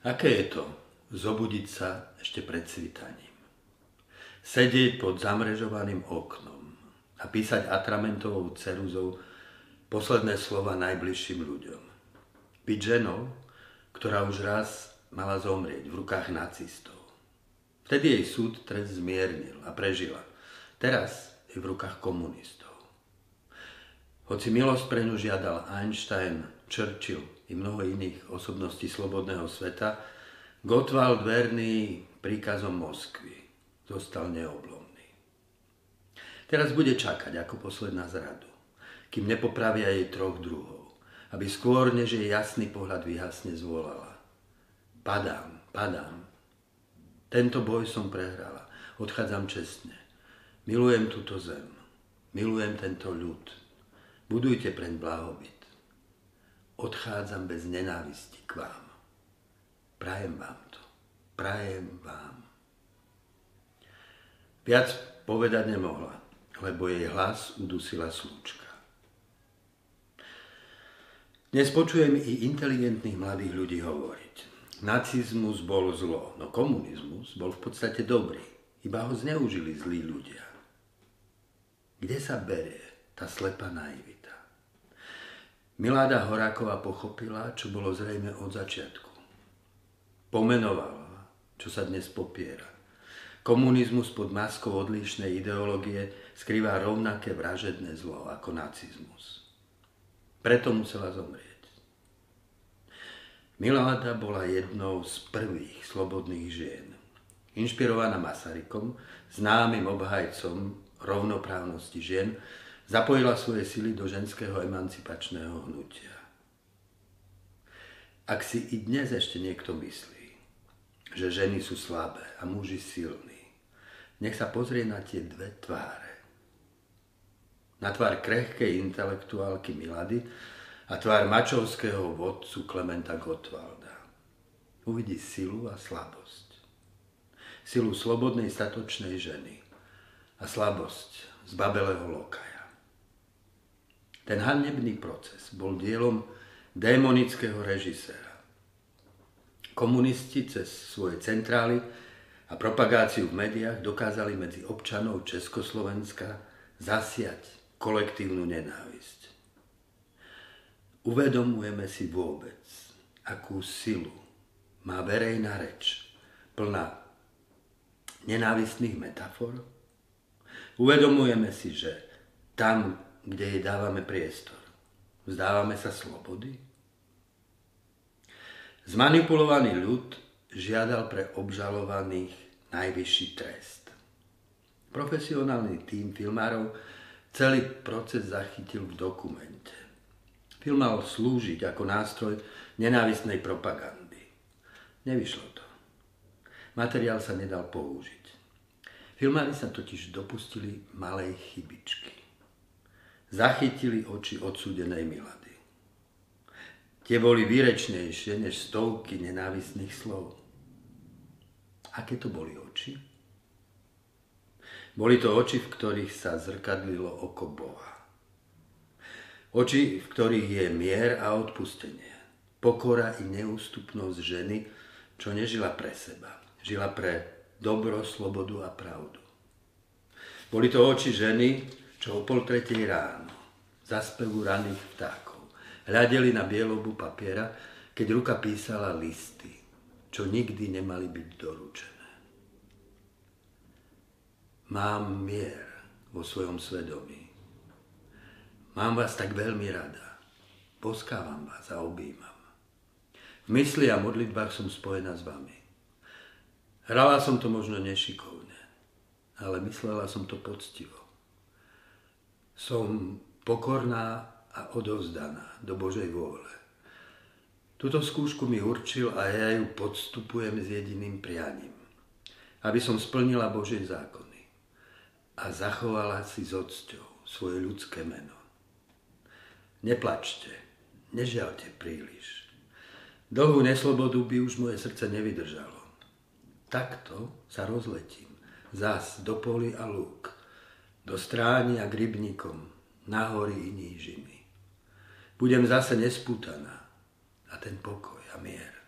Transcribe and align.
Aké 0.00 0.32
je 0.32 0.56
to 0.56 0.64
zobudiť 1.12 1.66
sa 1.68 2.16
ešte 2.16 2.40
pred 2.40 2.64
svitaním? 2.64 3.36
Sedieť 4.40 4.96
pod 4.96 5.20
zamrežovaným 5.20 6.08
oknom 6.08 6.72
a 7.20 7.28
písať 7.28 7.68
atramentovou 7.68 8.56
ceruzou 8.56 9.20
posledné 9.92 10.40
slova 10.40 10.72
najbližším 10.80 11.44
ľuďom. 11.44 11.82
Byť 12.64 12.80
ženou, 12.80 13.28
ktorá 13.92 14.24
už 14.24 14.40
raz 14.40 14.96
mala 15.12 15.36
zomrieť 15.36 15.92
v 15.92 16.00
rukách 16.00 16.32
nacistov. 16.32 16.96
Vtedy 17.84 18.16
jej 18.16 18.24
súd 18.24 18.64
trest 18.64 18.96
zmiernil 18.96 19.60
a 19.68 19.76
prežila. 19.76 20.24
Teraz 20.80 21.36
je 21.52 21.60
v 21.60 21.76
rukách 21.76 22.00
komunistov. 22.00 22.72
Hoci 24.32 24.48
milosť 24.48 24.88
pre 24.88 25.04
ňu 25.04 25.20
žiadal 25.20 25.68
Einstein, 25.68 26.48
Churchill 26.72 27.39
i 27.50 27.54
mnoho 27.58 27.82
iných 27.82 28.30
osobností 28.30 28.86
slobodného 28.86 29.50
sveta, 29.50 29.98
Gottwald 30.62 31.26
verný 31.26 32.06
príkazom 32.22 32.78
Moskvy 32.78 33.34
zostal 33.90 34.30
neoblomný. 34.30 35.06
Teraz 36.46 36.70
bude 36.70 36.94
čakať 36.94 37.34
ako 37.42 37.58
posledná 37.58 38.06
zradu, 38.06 38.46
kým 39.10 39.26
nepopravia 39.26 39.90
jej 39.90 40.06
troch 40.14 40.38
druhov, 40.38 40.94
aby 41.34 41.50
skôr, 41.50 41.90
než 41.90 42.14
jej 42.14 42.30
jasný 42.30 42.70
pohľad 42.70 43.02
vyhasne, 43.02 43.58
zvolala. 43.58 44.14
Padám, 45.02 45.58
padám. 45.74 46.22
Tento 47.30 47.66
boj 47.66 47.86
som 47.86 48.10
prehrala, 48.10 48.70
odchádzam 49.02 49.50
čestne. 49.50 49.96
Milujem 50.70 51.10
túto 51.10 51.40
zem, 51.42 51.66
milujem 52.30 52.78
tento 52.78 53.10
ľud. 53.10 53.42
Budujte 54.30 54.70
preň 54.70 55.02
blahobyt 55.02 55.59
odchádzam 56.80 57.46
bez 57.46 57.68
nenávisti 57.68 58.40
k 58.48 58.56
vám. 58.64 58.84
Prajem 60.00 60.34
vám 60.40 60.60
to. 60.70 60.80
Prajem 61.36 62.00
vám. 62.00 62.40
Viac 64.64 64.92
povedať 65.28 65.72
nemohla, 65.72 66.20
lebo 66.64 66.88
jej 66.88 67.08
hlas 67.08 67.56
udusila 67.60 68.08
slúčka. 68.08 68.68
Dnes 71.50 71.68
počujem 71.74 72.14
i 72.14 72.46
inteligentných 72.46 73.18
mladých 73.18 73.52
ľudí 73.52 73.78
hovoriť. 73.82 74.36
Nacizmus 74.86 75.60
bol 75.66 75.92
zlo, 75.92 76.38
no 76.40 76.48
komunizmus 76.48 77.36
bol 77.36 77.52
v 77.52 77.60
podstate 77.60 78.06
dobrý. 78.06 78.40
Iba 78.80 79.04
ho 79.04 79.12
zneužili 79.12 79.76
zlí 79.76 80.00
ľudia. 80.00 80.40
Kde 82.00 82.16
sa 82.16 82.40
berie 82.40 83.12
tá 83.12 83.28
slepá 83.28 83.68
naivita? 83.68 84.32
Miláda 85.80 86.28
Horáková 86.28 86.76
pochopila, 86.84 87.56
čo 87.56 87.72
bolo 87.72 87.88
zrejme 87.96 88.36
od 88.44 88.52
začiatku. 88.52 89.08
Pomenovala, 90.28 91.24
čo 91.56 91.72
sa 91.72 91.88
dnes 91.88 92.04
popiera. 92.12 92.68
Komunizmus 93.40 94.12
pod 94.12 94.28
maskou 94.28 94.76
odlišnej 94.76 95.40
ideológie 95.40 96.12
skrýva 96.36 96.76
rovnaké 96.84 97.32
vražedné 97.32 97.96
zlo 97.96 98.28
ako 98.28 98.52
nacizmus. 98.52 99.48
Preto 100.44 100.68
musela 100.68 101.16
zomrieť. 101.16 101.64
Miláda 103.56 104.12
bola 104.20 104.44
jednou 104.44 105.00
z 105.00 105.16
prvých 105.32 105.80
slobodných 105.88 106.48
žien. 106.52 106.92
Inšpirovaná 107.56 108.20
Masarykom, 108.20 109.00
známym 109.32 109.88
obhajcom 109.88 110.76
rovnoprávnosti 111.00 112.04
žien, 112.04 112.36
Zapojila 112.90 113.38
svoje 113.38 113.62
sily 113.62 113.94
do 113.94 114.10
ženského 114.10 114.66
emancipačného 114.66 115.62
hnutia. 115.70 116.10
Ak 118.26 118.42
si 118.42 118.66
i 118.74 118.82
dnes 118.82 119.14
ešte 119.14 119.38
niekto 119.38 119.78
myslí, 119.78 120.26
že 121.14 121.30
ženy 121.30 121.62
sú 121.62 121.78
slabé 121.78 122.26
a 122.42 122.50
muži 122.50 122.82
silní, 122.82 123.46
nech 124.18 124.34
sa 124.34 124.50
pozrie 124.50 124.82
na 124.82 124.98
tie 125.06 125.22
dve 125.22 125.54
tváre. 125.62 126.18
Na 127.78 127.94
tvár 127.94 128.18
krehkej 128.18 128.82
intelektuálky 128.82 129.70
Milady 129.70 130.26
a 130.90 130.98
tvár 130.98 131.30
mačovského 131.30 132.10
vodcu 132.18 132.66
Klementa 132.66 133.14
Gottwalda. 133.22 134.02
Uvidí 134.90 135.14
silu 135.14 135.70
a 135.70 135.78
slabosť. 135.78 136.58
Silu 137.62 137.94
slobodnej 137.94 138.50
statočnej 138.50 139.14
ženy 139.14 139.62
a 140.42 140.50
slabosť 140.50 141.10
z 141.46 141.52
babelého 141.54 142.10
lokaja. 142.10 142.49
Ten 144.30 144.46
hanebný 144.46 144.94
proces 145.02 145.50
bol 145.58 145.74
dielom 145.74 146.22
démonického 146.78 147.66
režiséra. 147.66 148.38
Komunisti 149.74 150.46
cez 150.46 150.70
svoje 150.70 151.18
centrály 151.18 151.82
a 152.46 152.54
propagáciu 152.54 153.26
v 153.26 153.34
médiách 153.34 153.82
dokázali 153.82 154.38
medzi 154.38 154.62
občanov 154.62 155.26
Československa 155.26 156.38
zasiať 156.78 157.42
kolektívnu 157.82 158.46
nenávisť. 158.46 159.20
Uvedomujeme 161.10 161.90
si 161.90 162.06
vôbec, 162.06 162.62
akú 163.26 163.66
silu 163.66 164.14
má 164.86 165.02
verejná 165.02 165.58
reč 165.58 166.06
plná 166.54 167.02
nenávistných 168.30 168.94
metafor? 168.94 169.58
Uvedomujeme 170.78 171.50
si, 171.50 171.74
že 171.74 171.98
tam, 172.54 173.09
kde 173.24 173.44
jej 173.44 173.60
dávame 173.60 174.00
priestor. 174.00 174.56
Vzdávame 175.28 175.76
sa 175.76 175.92
slobody? 175.92 176.56
Zmanipulovaný 178.88 179.76
ľud 179.76 180.16
žiadal 180.50 181.06
pre 181.06 181.30
obžalovaných 181.36 182.32
najvyšší 182.72 183.26
trest. 183.36 183.92
Profesionálny 184.90 185.86
tým 185.86 186.10
filmárov 186.16 186.74
celý 187.30 187.62
proces 187.62 188.34
zachytil 188.34 188.88
v 188.88 188.98
dokumente. 188.98 189.76
Film 190.58 190.82
mal 190.82 191.00
slúžiť 191.00 191.62
ako 191.70 191.82
nástroj 191.86 192.34
nenávisnej 192.82 193.38
propagandy. 193.38 194.18
Nevyšlo 195.06 195.46
to. 195.54 195.64
Materiál 196.74 197.22
sa 197.22 197.36
nedal 197.38 197.68
použiť. 197.70 198.24
Filmári 199.16 199.52
sa 199.52 199.68
totiž 199.68 200.10
dopustili 200.10 200.80
malej 200.96 201.36
chybičky 201.36 202.19
zachytili 203.30 204.02
oči 204.06 204.42
odsúdenej 204.42 205.06
Milady. 205.06 205.54
Tie 207.06 207.18
boli 207.18 207.46
výrečnejšie 207.46 208.38
než 208.38 208.70
stovky 208.70 209.18
nenávisných 209.18 209.90
slov. 209.90 210.38
Aké 211.98 212.18
to 212.18 212.30
boli 212.30 212.54
oči? 212.54 212.94
Boli 214.94 215.18
to 215.18 215.34
oči, 215.34 215.58
v 215.58 215.70
ktorých 215.70 216.12
sa 216.12 216.38
zrkadlilo 216.38 217.10
oko 217.10 217.50
Boha. 217.50 217.94
Oči, 219.50 219.98
v 219.98 220.06
ktorých 220.06 220.48
je 220.50 220.66
mier 220.70 221.18
a 221.18 221.34
odpustenie. 221.34 222.14
Pokora 222.62 223.18
i 223.18 223.26
neústupnosť 223.26 224.18
ženy, 224.22 224.62
čo 225.18 225.34
nežila 225.34 225.74
pre 225.74 225.90
seba. 225.90 226.30
Žila 226.62 226.94
pre 226.94 227.26
dobro, 227.58 228.06
slobodu 228.06 228.66
a 228.66 228.70
pravdu. 228.70 229.18
Boli 230.50 230.70
to 230.70 230.82
oči 230.82 231.10
ženy, 231.10 231.66
čo 232.00 232.24
o 232.24 232.24
pol 232.24 232.48
tretej 232.48 232.88
ráno, 232.88 233.28
za 233.84 234.00
spevu 234.00 234.40
raných 234.40 234.96
vtákov, 234.96 235.52
hľadeli 235.84 236.32
na 236.32 236.48
bielobu 236.48 236.96
papiera, 236.96 237.52
keď 237.92 238.06
ruka 238.16 238.34
písala 238.40 238.96
listy, 238.96 239.52
čo 240.08 240.24
nikdy 240.24 240.80
nemali 240.80 241.12
byť 241.12 241.28
doručené. 241.36 242.08
Mám 244.72 245.28
mier 245.28 245.66
vo 246.16 246.24
svojom 246.24 246.56
svedomí. 246.56 247.28
Mám 248.78 248.96
vás 248.96 249.18
tak 249.18 249.36
veľmi 249.36 249.68
rada. 249.68 250.16
Poskávam 250.80 251.44
vás 251.44 251.68
a 251.68 251.84
objímam. 251.84 252.38
V 253.44 253.48
mysli 253.52 253.92
a 253.92 254.00
modlitbách 254.00 254.54
som 254.54 254.70
spojená 254.70 255.18
s 255.18 255.26
vami. 255.26 255.52
Hrala 256.86 257.20
som 257.20 257.36
to 257.36 257.50
možno 257.50 257.82
nešikovne, 257.82 258.56
ale 259.42 259.60
myslela 259.66 260.06
som 260.06 260.24
to 260.24 260.38
poctivo. 260.38 260.99
Som 262.60 263.16
pokorná 263.40 264.28
a 264.52 264.60
odovzdaná 264.76 265.64
do 265.64 265.80
Božej 265.80 266.12
vôle. 266.12 266.44
Tuto 267.80 268.04
skúšku 268.04 268.44
mi 268.44 268.60
určil 268.60 269.08
a 269.16 269.32
ja 269.32 269.56
ju 269.56 269.64
podstupujem 269.72 270.60
s 270.60 270.68
jediným 270.68 271.24
prianím. 271.24 271.72
Aby 272.60 272.76
som 272.76 273.00
splnila 273.00 273.48
Božie 273.48 273.80
zákony 273.80 274.44
a 275.40 275.48
zachovala 275.48 276.20
si 276.20 276.44
s 276.44 276.52
odsťou 276.52 277.24
svoje 277.24 277.64
ľudské 277.64 278.04
meno. 278.04 278.36
Neplačte, 279.80 280.52
nežialte 281.16 281.72
príliš. 281.80 282.44
Dlhú 283.32 283.64
neslobodu 283.64 284.20
by 284.20 284.36
už 284.44 284.60
moje 284.60 284.76
srdce 284.76 285.08
nevydržalo. 285.08 285.80
Takto 286.68 287.32
sa 287.48 287.64
rozletím, 287.64 288.28
zas 288.76 289.24
do 289.24 289.40
poli 289.40 289.72
a 289.72 289.88
lúk, 289.88 290.39
do 291.04 291.18
stráni 291.18 291.80
a 291.80 291.88
k 291.88 292.10
na 293.06 293.32
hory 293.34 293.56
i 293.56 293.70
nížiny. 293.72 294.36
Budem 295.38 295.66
zase 295.66 295.96
nespútaná 295.96 296.88
a 297.50 297.54
ten 297.56 297.80
pokoj 297.80 298.20
a 298.34 298.38
mier 298.38 298.80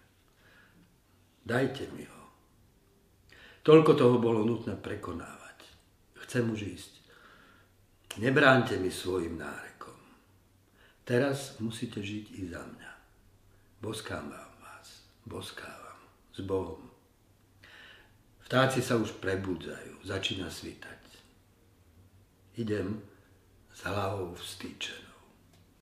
Dajte 1.42 1.90
mi 1.98 2.06
ho. 2.06 2.22
Toľko 3.66 3.98
toho 3.98 4.16
bolo 4.22 4.46
nutné 4.46 4.78
prekonávať. 4.78 5.58
Chcem 6.22 6.46
už 6.46 6.60
ísť. 6.62 6.92
Nebránte 8.22 8.78
mi 8.78 8.94
svojim 8.94 9.34
nárekom. 9.34 9.98
Teraz 11.02 11.58
musíte 11.58 11.98
žiť 11.98 12.26
i 12.38 12.42
za 12.46 12.62
mňa. 12.62 12.92
Boskám 13.82 14.30
vám 14.30 14.52
vás. 14.62 15.02
Boskávam. 15.26 15.98
S 16.30 16.46
Bohom. 16.46 16.86
Vtáci 18.46 18.78
sa 18.78 18.94
už 18.94 19.18
prebudzajú. 19.18 20.06
Začína 20.06 20.46
svítať. 20.46 21.11
Idem 22.56 23.02
s 23.74 23.84
hlavou 23.84 24.34
vstýčenou. 24.34 25.11